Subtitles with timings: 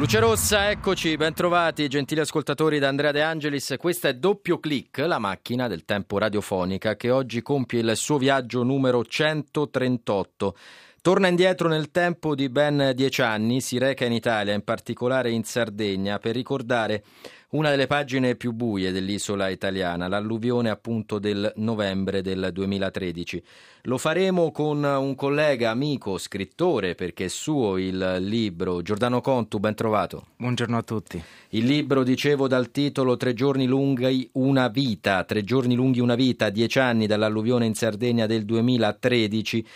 [0.00, 3.74] Luce Rossa, eccoci, bentrovati gentili ascoltatori da Andrea De Angelis.
[3.78, 8.62] Questa è Doppio Clic, la macchina del tempo radiofonica che oggi compie il suo viaggio
[8.62, 10.56] numero 138.
[11.02, 15.44] Torna indietro nel tempo di ben dieci anni, si reca in Italia, in particolare in
[15.44, 17.04] Sardegna, per ricordare
[17.50, 23.42] una delle pagine più buie dell'isola italiana, l'alluvione appunto del novembre del 2013.
[23.84, 29.74] Lo faremo con un collega, amico, scrittore, perché è suo il libro, Giordano Contu, ben
[29.74, 30.26] trovato.
[30.36, 31.20] Buongiorno a tutti.
[31.50, 36.50] Il libro, dicevo dal titolo Tre giorni lunghi una vita, tre giorni lunghi una vita,
[36.50, 39.66] dieci anni dall'alluvione in Sardegna del 2013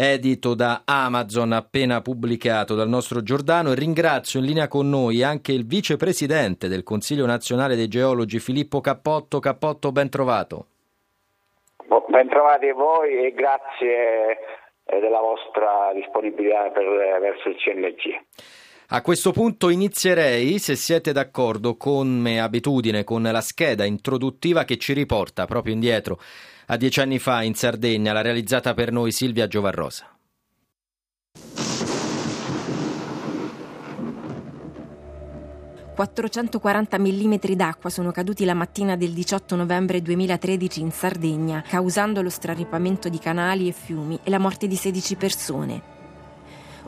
[0.00, 3.72] edito da Amazon, appena pubblicato dal nostro Giordano.
[3.72, 8.80] E ringrazio in linea con noi anche il vicepresidente del Consiglio nazionale dei geologi, Filippo
[8.80, 9.40] Cappotto.
[9.40, 10.66] Cappotto, ben trovato.
[12.06, 14.38] Ben trovati voi e grazie
[14.84, 16.86] eh, della vostra disponibilità per,
[17.20, 18.20] verso il CNG.
[18.90, 24.92] A questo punto inizierei, se siete d'accordo, come abitudine, con la scheda introduttiva che ci
[24.92, 26.18] riporta proprio indietro
[26.70, 30.06] a dieci anni fa in Sardegna, l'ha realizzata per noi Silvia Giovarrosa.
[35.96, 42.30] «440 mm d'acqua sono caduti la mattina del 18 novembre 2013 in Sardegna, causando lo
[42.30, 45.82] straripamento di canali e fiumi e la morte di 16 persone.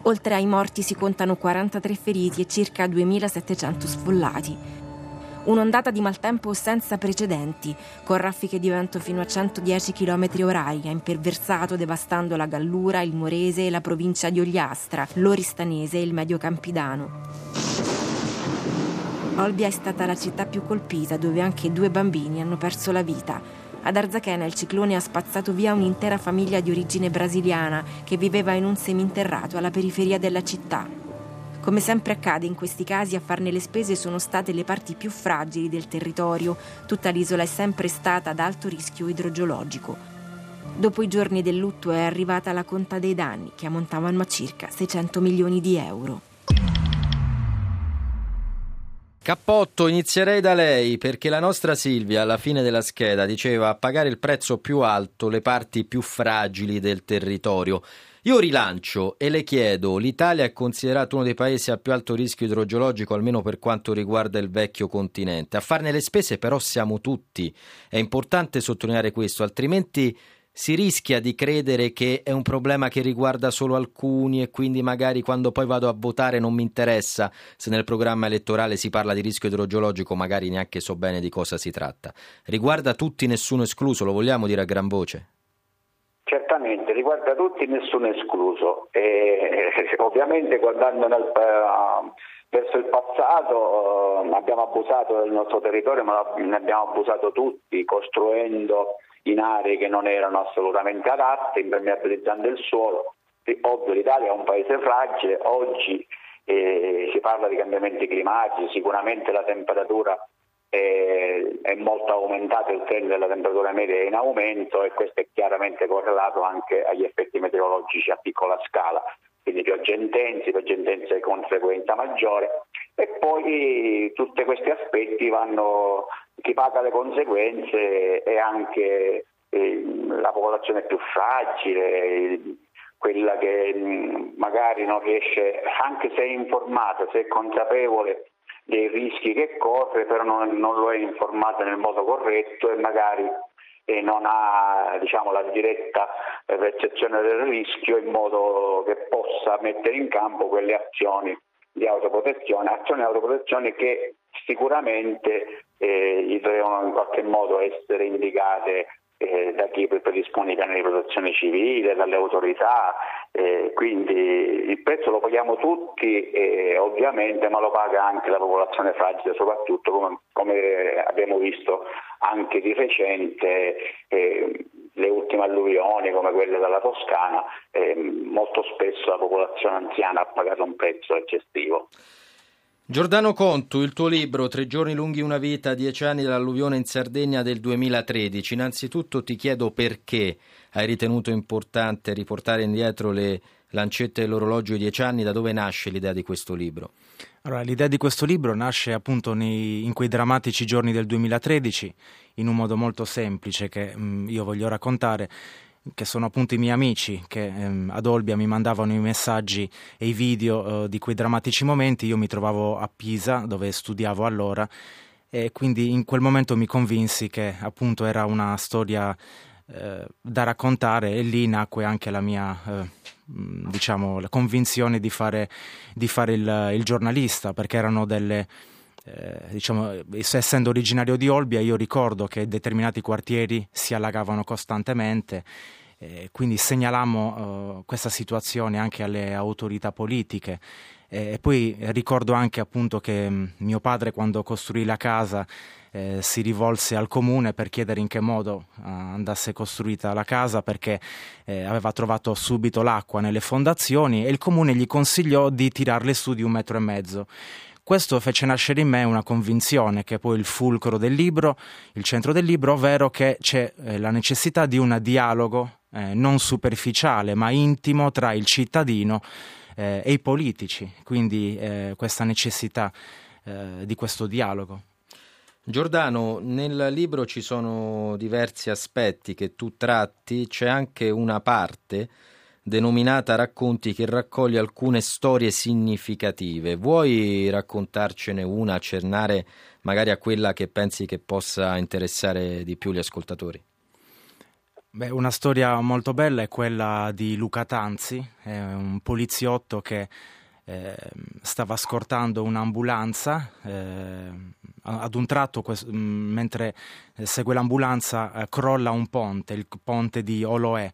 [0.02, 4.79] Oltre ai morti si contano 43 feriti e circa 2700 sfollati.
[5.42, 7.74] Un'ondata di maltempo senza precedenti,
[8.04, 13.14] con raffiche di vento fino a 110 km orari, ha imperversato devastando la Gallura, il
[13.14, 17.08] Morese e la provincia di Ogliastra, l'Oristanese e il Medio Campidano.
[19.36, 23.40] Olbia è stata la città più colpita, dove anche due bambini hanno perso la vita.
[23.82, 28.66] Ad Arzachena il ciclone ha spazzato via un'intera famiglia di origine brasiliana che viveva in
[28.66, 30.99] un seminterrato alla periferia della città.
[31.60, 35.10] Come sempre accade in questi casi, a farne le spese sono state le parti più
[35.10, 36.56] fragili del territorio.
[36.86, 39.94] Tutta l'isola è sempre stata ad alto rischio idrogeologico.
[40.74, 44.70] Dopo i giorni del lutto è arrivata la conta dei danni, che ammontavano a circa
[44.70, 46.22] 600 milioni di euro.
[49.22, 54.08] Cappotto, inizierei da lei perché la nostra Silvia alla fine della scheda diceva a pagare
[54.08, 57.82] il prezzo più alto le parti più fragili del territorio.
[58.24, 62.44] Io rilancio e le chiedo, l'Italia è considerato uno dei paesi a più alto rischio
[62.44, 65.56] idrogeologico, almeno per quanto riguarda il vecchio continente.
[65.56, 67.50] A farne le spese però siamo tutti.
[67.88, 70.14] È importante sottolineare questo, altrimenti
[70.52, 75.22] si rischia di credere che è un problema che riguarda solo alcuni e quindi magari
[75.22, 79.22] quando poi vado a votare non mi interessa se nel programma elettorale si parla di
[79.22, 82.12] rischio idrogeologico, magari neanche so bene di cosa si tratta.
[82.44, 85.39] Riguarda tutti, nessuno escluso, lo vogliamo dire a gran voce?
[86.24, 88.88] Certamente, riguarda tutti, nessuno escluso.
[88.92, 92.12] E, ovviamente guardando nel, uh,
[92.48, 98.96] verso il passato uh, abbiamo abusato del nostro territorio, ma ne abbiamo abusato tutti, costruendo
[99.24, 103.14] in aree che non erano assolutamente adatte, impermeabilizzando il suolo.
[103.62, 106.06] Ovvio l'Italia è un paese fragile, oggi
[106.44, 110.16] eh, si parla di cambiamenti climatici, sicuramente la temperatura
[110.70, 116.42] è molto aumentato il trend della temperatura media in aumento e questo è chiaramente correlato
[116.42, 119.02] anche agli effetti meteorologici a piccola scala,
[119.42, 122.62] quindi piogge intense, piogge intense con frequenza maggiore
[122.94, 126.06] e poi tutti questi aspetti vanno,
[126.40, 132.38] chi paga le conseguenze è anche eh, la popolazione più fragile,
[132.96, 138.29] quella che mh, magari non riesce, anche se è informata, se è consapevole
[138.70, 143.28] dei rischi che corre, però non, non lo è informato nel modo corretto e magari
[143.84, 146.08] eh, non ha diciamo, la diretta
[146.46, 151.36] percezione del rischio in modo che possa mettere in campo quelle azioni
[151.72, 154.14] di autoprotezione, azioni di autoprotezione che
[154.46, 158.86] sicuramente eh, devono in qualche modo essere indicate
[159.22, 162.96] eh, da chi predispone i piani di protezione civile, dalle autorità,
[163.32, 168.94] eh, quindi il prezzo lo paghiamo tutti eh, ovviamente, ma lo paga anche la popolazione
[168.94, 171.84] fragile, soprattutto come, come abbiamo visto
[172.20, 173.76] anche di recente
[174.08, 174.64] eh,
[174.94, 180.64] le ultime alluvioni come quelle della Toscana, eh, molto spesso la popolazione anziana ha pagato
[180.64, 181.88] un prezzo eccessivo.
[182.90, 187.40] Giordano Contu, il tuo libro Tre giorni lunghi una vita, dieci anni dall'alluvione in Sardegna
[187.40, 188.54] del 2013.
[188.54, 190.36] Innanzitutto ti chiedo perché
[190.72, 196.12] hai ritenuto importante riportare indietro le lancette dell'orologio di dieci anni, da dove nasce l'idea
[196.12, 196.90] di questo libro?
[197.42, 201.94] Allora, l'idea di questo libro nasce appunto nei, in quei drammatici giorni del 2013,
[202.34, 205.28] in un modo molto semplice che mh, mm, io voglio raccontare
[205.94, 210.06] che sono appunto i miei amici che ehm, ad Olbia mi mandavano i messaggi e
[210.06, 212.06] i video eh, di quei drammatici momenti.
[212.06, 214.68] Io mi trovavo a Pisa, dove studiavo allora,
[215.28, 219.16] e quindi in quel momento mi convinsi che appunto era una storia
[219.66, 222.88] eh, da raccontare e lì nacque anche la mia eh,
[223.24, 225.48] diciamo la convinzione di fare,
[225.94, 228.48] di fare il, il, giornalista perché erano delle
[229.04, 235.44] eh, diciamo, essendo originario di Olbia, io ricordo che determinati quartieri si allagavano costantemente.
[235.98, 240.58] Eh, quindi segnalammo uh, questa situazione anche alle autorità politiche
[241.12, 245.44] e poi ricordo anche appunto che mh, mm, mio padre quando costruì la casa
[245.90, 250.62] eh, si rivolse al comune per chiedere in che modo uh, andasse costruita la casa
[250.62, 251.00] perché
[251.44, 256.34] eh, aveva trovato subito l'acqua nelle fondazioni e il comune gli consigliò di tirarle su
[256.34, 257.26] di un metro e mezzo.
[257.90, 261.56] Questo fece nascere in me una convinzione, che è poi il fulcro del libro,
[261.94, 266.38] il centro del libro, ovvero che c'è eh, la necessità di un dialogo eh, non
[266.38, 269.20] superficiale ma intimo tra il cittadino
[269.74, 272.92] eh, e i politici, quindi eh, questa necessità
[273.42, 274.82] eh, di questo dialogo.
[275.64, 282.08] Giordano, nel libro ci sono diversi aspetti che tu tratti, c'è anche una parte
[282.62, 286.76] denominata Racconti che raccoglie alcune storie significative.
[286.76, 289.46] Vuoi raccontarcene una, accennare
[289.82, 293.62] magari a quella che pensi che possa interessare di più gli ascoltatori?
[294.92, 300.08] Beh, una storia molto bella è quella di Luca Tanzi, un poliziotto che
[300.64, 300.96] eh,
[301.42, 303.52] stava scortando un'ambulanza.
[303.62, 306.74] Eh, ad un tratto, mentre
[307.22, 310.90] segue l'ambulanza, eh, crolla un ponte, il ponte di Oloè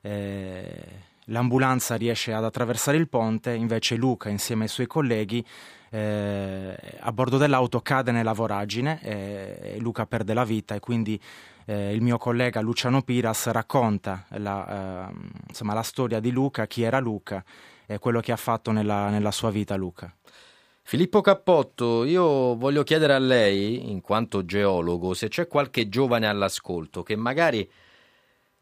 [0.00, 0.84] eh,
[1.26, 5.44] l'ambulanza riesce ad attraversare il ponte, invece Luca insieme ai suoi colleghi
[5.90, 11.20] eh, a bordo dell'auto cade nella voragine e Luca perde la vita e quindi
[11.66, 15.14] eh, il mio collega Luciano Piras racconta la, eh,
[15.48, 17.44] insomma, la, storia di Luca, chi era Luca
[17.86, 20.14] e quello che ha fatto nella, nella sua vita Luca.
[20.82, 27.02] Filippo Cappotto, io voglio chiedere a lei, in quanto geologo, se c'è qualche giovane all'ascolto
[27.04, 27.68] che magari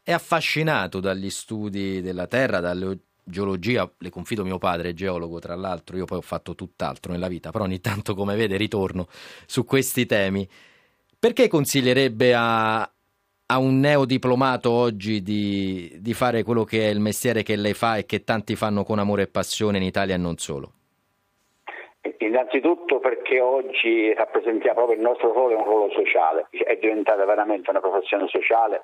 [0.09, 5.55] è affascinato dagli studi della Terra, dalla geologia, le confido mio padre, è geologo tra
[5.55, 9.67] l'altro, io poi ho fatto tutt'altro nella vita, però ogni tanto come vede ritorno su
[9.67, 10.49] questi temi.
[11.21, 17.43] Perché consiglierebbe a, a un neodiplomato oggi di, di fare quello che è il mestiere
[17.43, 20.39] che lei fa e che tanti fanno con amore e passione in Italia e non
[20.39, 20.73] solo?
[22.17, 27.69] Innanzitutto perché oggi rappresentiamo proprio il nostro ruolo, è un ruolo sociale, è diventata veramente
[27.69, 28.81] una professione sociale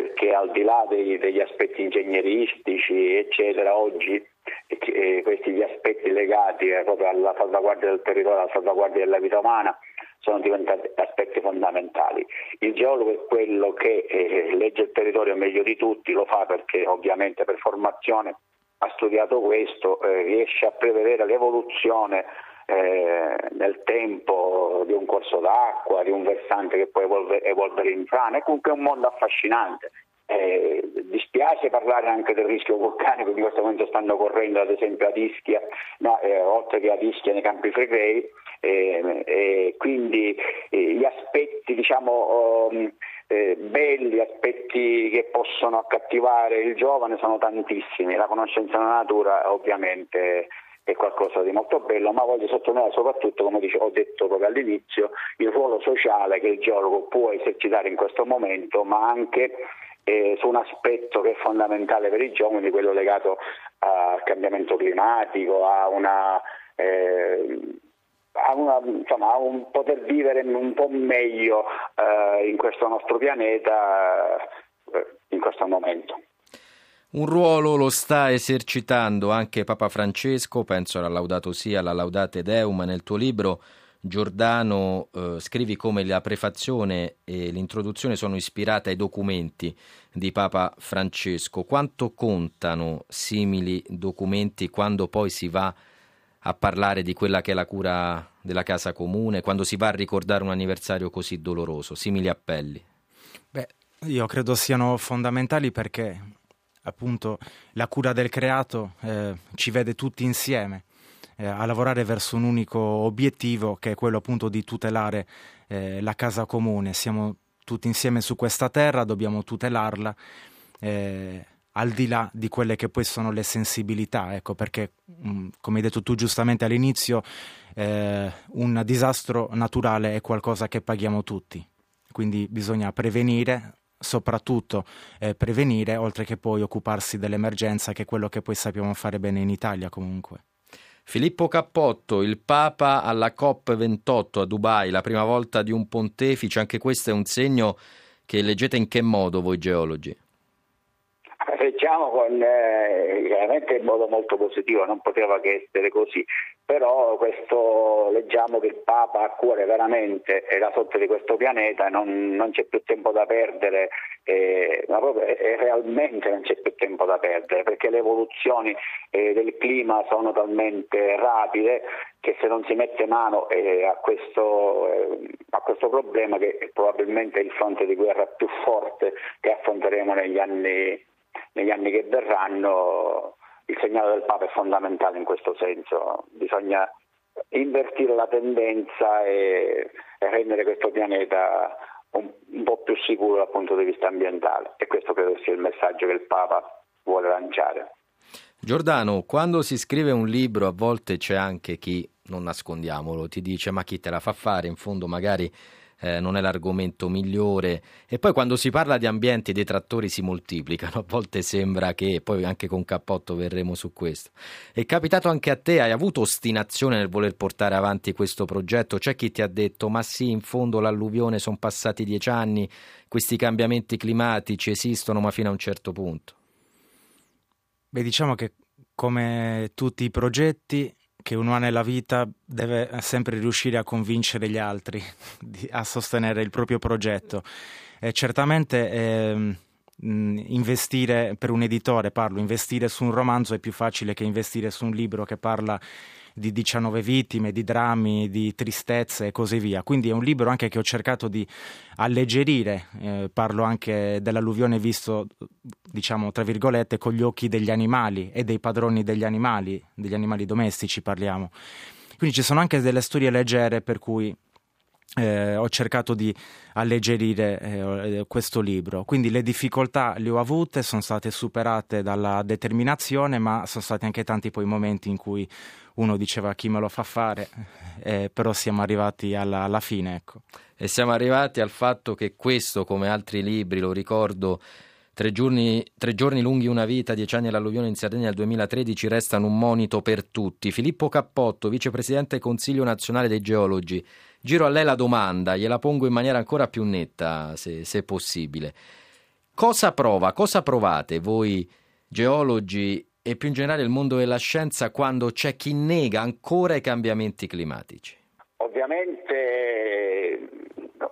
[0.00, 4.22] perché al di là dei, degli aspetti ingegneristici eccetera oggi
[4.66, 9.38] eh, questi gli aspetti legati eh, proprio alla salvaguardia del territorio, alla salvaguardia della vita
[9.38, 9.76] umana
[10.18, 12.26] sono diventati aspetti fondamentali.
[12.58, 16.86] Il geologo è quello che eh, legge il territorio meglio di tutti, lo fa perché
[16.86, 18.36] ovviamente per formazione
[18.78, 22.24] ha studiato questo, eh, riesce a prevedere l'evoluzione
[22.70, 28.06] eh, nel tempo di un corso d'acqua, di un versante che può evolvere, evolvere in
[28.06, 29.90] frana, è comunque un mondo affascinante.
[30.26, 35.16] Eh, dispiace parlare anche del rischio vulcanico in questo momento stanno correndo ad esempio ad
[35.16, 35.60] Ischia,
[35.98, 38.24] no, eh, oltre che ad Ischia nei campi Flegrei,
[38.60, 40.36] eh, quindi
[40.68, 42.92] gli aspetti diciamo, um,
[43.26, 50.46] belli, aspetti che possono accattivare il giovane sono tantissimi, la conoscenza della natura ovviamente
[50.90, 55.10] è qualcosa di molto bello, ma voglio sottolineare soprattutto, come dice, ho detto proprio all'inizio,
[55.38, 59.56] il ruolo sociale che il geologo può esercitare in questo momento, ma anche
[60.04, 63.38] eh, su un aspetto che è fondamentale per i giovani, quello legato
[63.78, 66.40] al cambiamento climatico, a una...
[66.74, 67.58] Eh,
[68.32, 71.64] a, una, insomma, a un poter vivere un po' meglio
[71.96, 74.36] eh, in questo nostro pianeta
[74.92, 76.20] eh, in questo momento.
[77.12, 82.82] Un ruolo lo sta esercitando anche Papa Francesco, penso alla Laudato sia, alla Laudate Deum.
[82.82, 83.60] Nel tuo libro,
[83.98, 89.76] Giordano, eh, scrivi come la prefazione e l'introduzione sono ispirate ai documenti
[90.12, 91.64] di Papa Francesco.
[91.64, 95.74] Quanto contano simili documenti quando poi si va
[96.38, 99.96] a parlare di quella che è la cura della casa comune, quando si va a
[99.96, 102.80] ricordare un anniversario così doloroso, simili appelli?
[103.50, 103.66] Beh,
[104.02, 106.38] io credo siano fondamentali perché
[106.82, 107.38] appunto
[107.72, 110.84] la cura del creato eh, ci vede tutti insieme.
[111.36, 115.26] eh, a lavorare verso un unico obiettivo che è quello appunto di tutelare
[115.68, 116.92] eh, la casa comune.
[116.92, 120.14] Siamo tutti insieme su questa terra, dobbiamo tutelarla
[120.80, 125.48] eh, al di là di quelle che poi sono le sensibilità, ecco, perché mh, mm,
[125.60, 127.22] come hai detto tu giustamente all'inizio,
[127.74, 131.64] eh, un disastro naturale è qualcosa che paghiamo tutti,
[132.10, 134.84] quindi bisogna prevenire, soprattutto
[135.18, 139.40] eh, prevenire, oltre che poi occuparsi dell'emergenza, che è quello che poi sappiamo fare bene
[139.40, 140.44] in Italia comunque.
[141.04, 146.78] Filippo Cappotto, il Papa alla COP28 a Dubai, la prima volta di un pontefice, anche
[146.78, 147.76] questo è un segno
[148.24, 150.16] che leggete in che modo voi geologi?
[151.90, 156.24] Leggiamo con, eh, chiaramente in modo molto positivo, non poteva che essere così,
[156.64, 162.36] però questo, leggiamo che il Papa ha cuore veramente la sorte di questo pianeta, non,
[162.36, 163.88] non c'è più tempo da perdere,
[164.22, 168.72] eh, ma proprio eh, realmente non c'è più tempo da perdere perché le evoluzioni
[169.10, 171.82] eh, del clima sono talmente rapide
[172.20, 177.40] che se non si mette mano eh, a, questo, eh, a, questo, problema che probabilmente
[177.40, 181.02] è il fronte di guerra più forte che affronteremo negli anni,
[181.52, 186.88] negli anni che verranno, il segnale del Papa è fondamentale in questo senso, bisogna
[187.50, 191.76] invertire la tendenza e, e rendere questo pianeta
[192.12, 194.74] un, un, po' più sicuro dal punto di vista ambientale.
[194.76, 197.94] E questo credo sia il messaggio che il Papa vuole lanciare.
[198.58, 203.70] Giordano, quando si scrive un libro a volte c'è anche chi, non nascondiamolo, ti dice
[203.70, 205.50] ma chi te la fa fare, in fondo magari
[206.00, 207.82] eh, non è l'argomento migliore.
[208.08, 211.00] E poi quando si parla di ambienti, i detrattori si moltiplicano.
[211.00, 214.30] A volte sembra che, poi anche con Cappotto verremo su questo.
[214.72, 218.98] È capitato anche a te, hai avuto ostinazione nel voler portare avanti questo progetto?
[218.98, 222.68] C'è chi ti ha detto, ma sì, in fondo l'alluvione sono passati dieci anni,
[223.08, 226.34] questi cambiamenti climatici esistono, ma fino a un certo punto.
[227.88, 228.54] Beh, diciamo che
[228.94, 234.58] come tutti i progetti che uno ha nella vita deve sempre riuscire a convincere gli
[234.58, 235.02] altri
[235.70, 237.42] a sostenere il proprio progetto.
[237.98, 239.56] E certamente eh,
[240.02, 244.86] investire per un editore, parlo, investire su un romanzo è più facile che investire su
[244.86, 245.78] un libro che parla
[246.40, 249.84] di 19 vittime, di drammi, di tristezze e così via.
[249.84, 251.46] Quindi è un libro anche che ho cercato di
[251.96, 255.28] alleggerire, eh, parlo anche dell'alluvione visto,
[255.92, 260.44] diciamo, tra virgolette, con gli occhi degli animali e dei padroni degli animali, degli animali
[260.46, 261.50] domestici parliamo.
[262.18, 264.34] Quindi ci sono anche delle storie leggere per cui
[265.14, 266.34] eh, ho cercato di
[266.74, 269.04] alleggerire eh, questo libro.
[269.04, 274.24] Quindi le difficoltà le ho avute, sono state superate dalla determinazione, ma sono stati anche
[274.24, 275.48] tanti poi momenti in cui
[275.94, 277.48] uno diceva chi me lo fa fare,
[278.02, 280.14] eh, però siamo arrivati alla, alla fine.
[280.14, 280.42] Ecco.
[280.76, 284.60] E siamo arrivati al fatto che questo, come altri libri, lo ricordo,
[285.12, 289.48] Tre giorni, tre giorni, lunghi una vita, dieci anni all'alluvione in Sardegna nel 2013 restano
[289.48, 290.70] un monito per tutti.
[290.70, 294.02] Filippo Cappotto, vicepresidente Consiglio nazionale dei geologi.
[294.42, 298.72] Giro a lei la domanda, gliela pongo in maniera ancora più netta, se, se possibile.
[299.54, 301.68] Cosa prova, cosa provate voi
[302.08, 306.80] geologi e più in generale il mondo della scienza quando c'è chi nega ancora i
[306.80, 308.16] cambiamenti climatici?
[308.56, 310.48] Ovviamente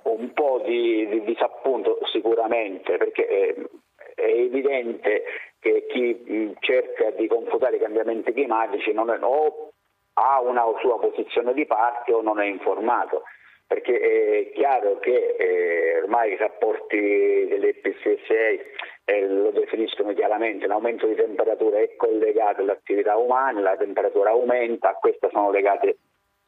[0.05, 3.55] un po' di, di disappunto sicuramente perché è,
[4.15, 5.25] è evidente
[5.59, 9.73] che chi cerca di confutare i cambiamenti climatici non è, o
[10.19, 13.23] ha una sua posizione di parte o non è informato
[13.69, 18.31] perché è chiaro che eh, ormai i rapporti dell'IPCC
[19.05, 24.91] eh, lo definiscono chiaramente, l'aumento di temperatura è collegato alle attività umane, la temperatura aumenta,
[24.91, 25.99] a questa sono legate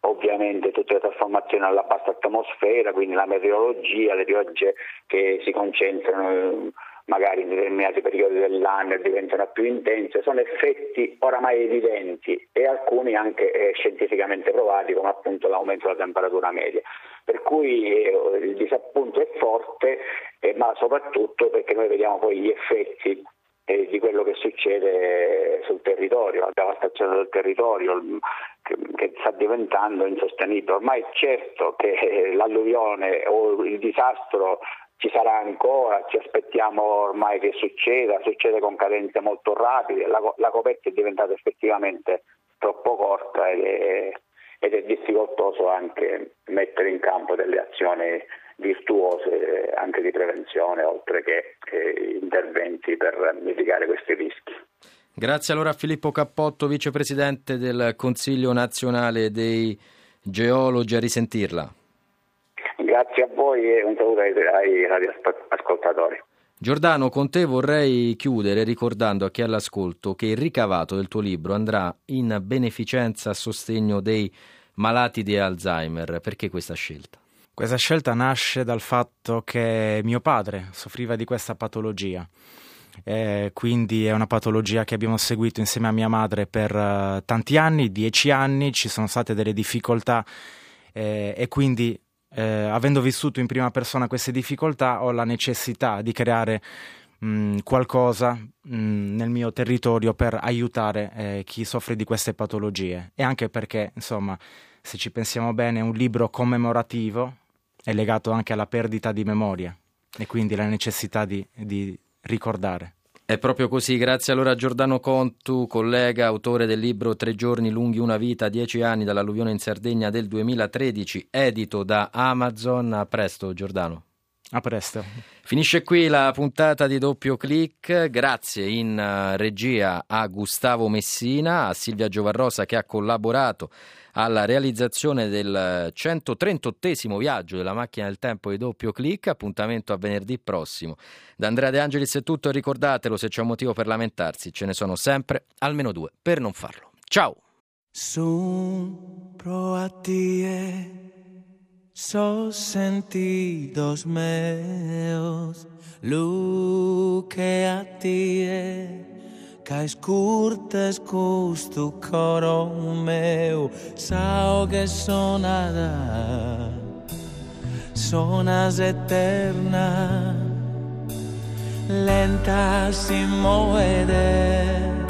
[0.01, 4.75] ovviamente tutte le trasformazioni alla bassa atmosfera, quindi la meteorologia, le piogge
[5.07, 6.71] che si concentrano
[7.11, 13.51] magari in determinati periodi dell'anno diventano più intense, sono effetti oramai evidenti e alcuni anche
[13.51, 16.81] eh, scientificamente provati come appunto l'aumento della temperatura media.
[17.25, 18.13] Per cui eh,
[18.43, 19.99] il disappunto è forte,
[20.39, 23.21] eh, ma soprattutto perché noi vediamo poi gli effetti
[23.65, 28.01] eh, di quello che succede sul territorio, la devastazione del territorio
[28.63, 30.75] che, che sta diventando insostenibile.
[30.75, 34.61] Ormai è certo che eh, l'alluvione o il disastro
[35.01, 40.51] ci sarà ancora, ci aspettiamo ormai che succeda, succede con cadenze molto rapide, la, la
[40.51, 42.25] coperta è diventata effettivamente
[42.59, 44.13] troppo corta ed è,
[44.59, 48.23] ed è difficoltoso anche mettere in campo delle azioni
[48.57, 54.53] virtuose anche di prevenzione oltre che, che interventi per mitigare questi rischi.
[55.15, 59.79] Grazie allora a Filippo Cappotto, vicepresidente del Consiglio nazionale dei
[60.23, 61.80] geologi, a risentirla.
[63.03, 66.23] Grazie a voi e un saluto ai, ai radioascoltatori.
[66.59, 71.21] Giordano, con te vorrei chiudere ricordando a chi è all'ascolto che il ricavato del tuo
[71.21, 74.31] libro andrà in beneficenza a sostegno dei
[74.75, 76.21] malati di Alzheimer.
[76.21, 77.19] Perché questa scelta?
[77.55, 82.29] Questa scelta nasce dal fatto che mio padre soffriva di questa patologia.
[83.03, 87.57] Eh, quindi è una patologia che abbiamo seguito insieme a mia madre per uh, tanti
[87.57, 90.23] anni, dieci anni, ci sono state delle difficoltà
[90.93, 91.99] eh, e quindi
[92.35, 96.63] eh, avendo vissuto in prima persona queste difficoltà ho la necessità di creare
[97.19, 103.23] mh, qualcosa mh, nel mio territorio per aiutare eh, chi soffre di queste patologie e
[103.23, 104.39] anche perché insomma
[104.83, 107.37] se ci pensiamo bene un libro commemorativo
[107.83, 109.77] è legato anche alla perdita di memoria
[110.17, 112.95] e quindi la necessità di, di ricordare.
[113.31, 118.01] È proprio così, grazie allora a Giordano Contu, collega, autore del libro Tre giorni lunghi
[118.01, 122.93] una vita, dieci anni dall'alluvione in Sardegna del 2013, edito da Amazon.
[122.93, 124.10] A presto Giordano.
[124.53, 125.05] A presto.
[125.45, 128.09] Finisce qui la puntata di doppio clic.
[128.09, 133.71] Grazie in eh, regia a Gustavo Messina, a Silvia Giovarrosa che ha collaborato
[134.15, 139.29] alla realizzazione del 138 viaggio della macchina del tempo di doppio clic.
[139.29, 140.97] Appuntamento a venerdì prossimo.
[141.37, 142.51] Da Andrea De Angelis è tutto.
[142.51, 146.53] Ricordatelo, se c'è un motivo per lamentarsi, ce ne sono sempre almeno due per non
[146.53, 146.91] farlo.
[147.05, 147.37] Ciao!
[151.93, 155.67] Sos sentidos meos,
[156.01, 158.47] luz que a ti
[159.65, 162.71] ca escurtes custu coro
[163.05, 166.73] meu, sao que sonada,
[167.95, 170.37] sonas eternas,
[171.89, 175.10] lentas sin mover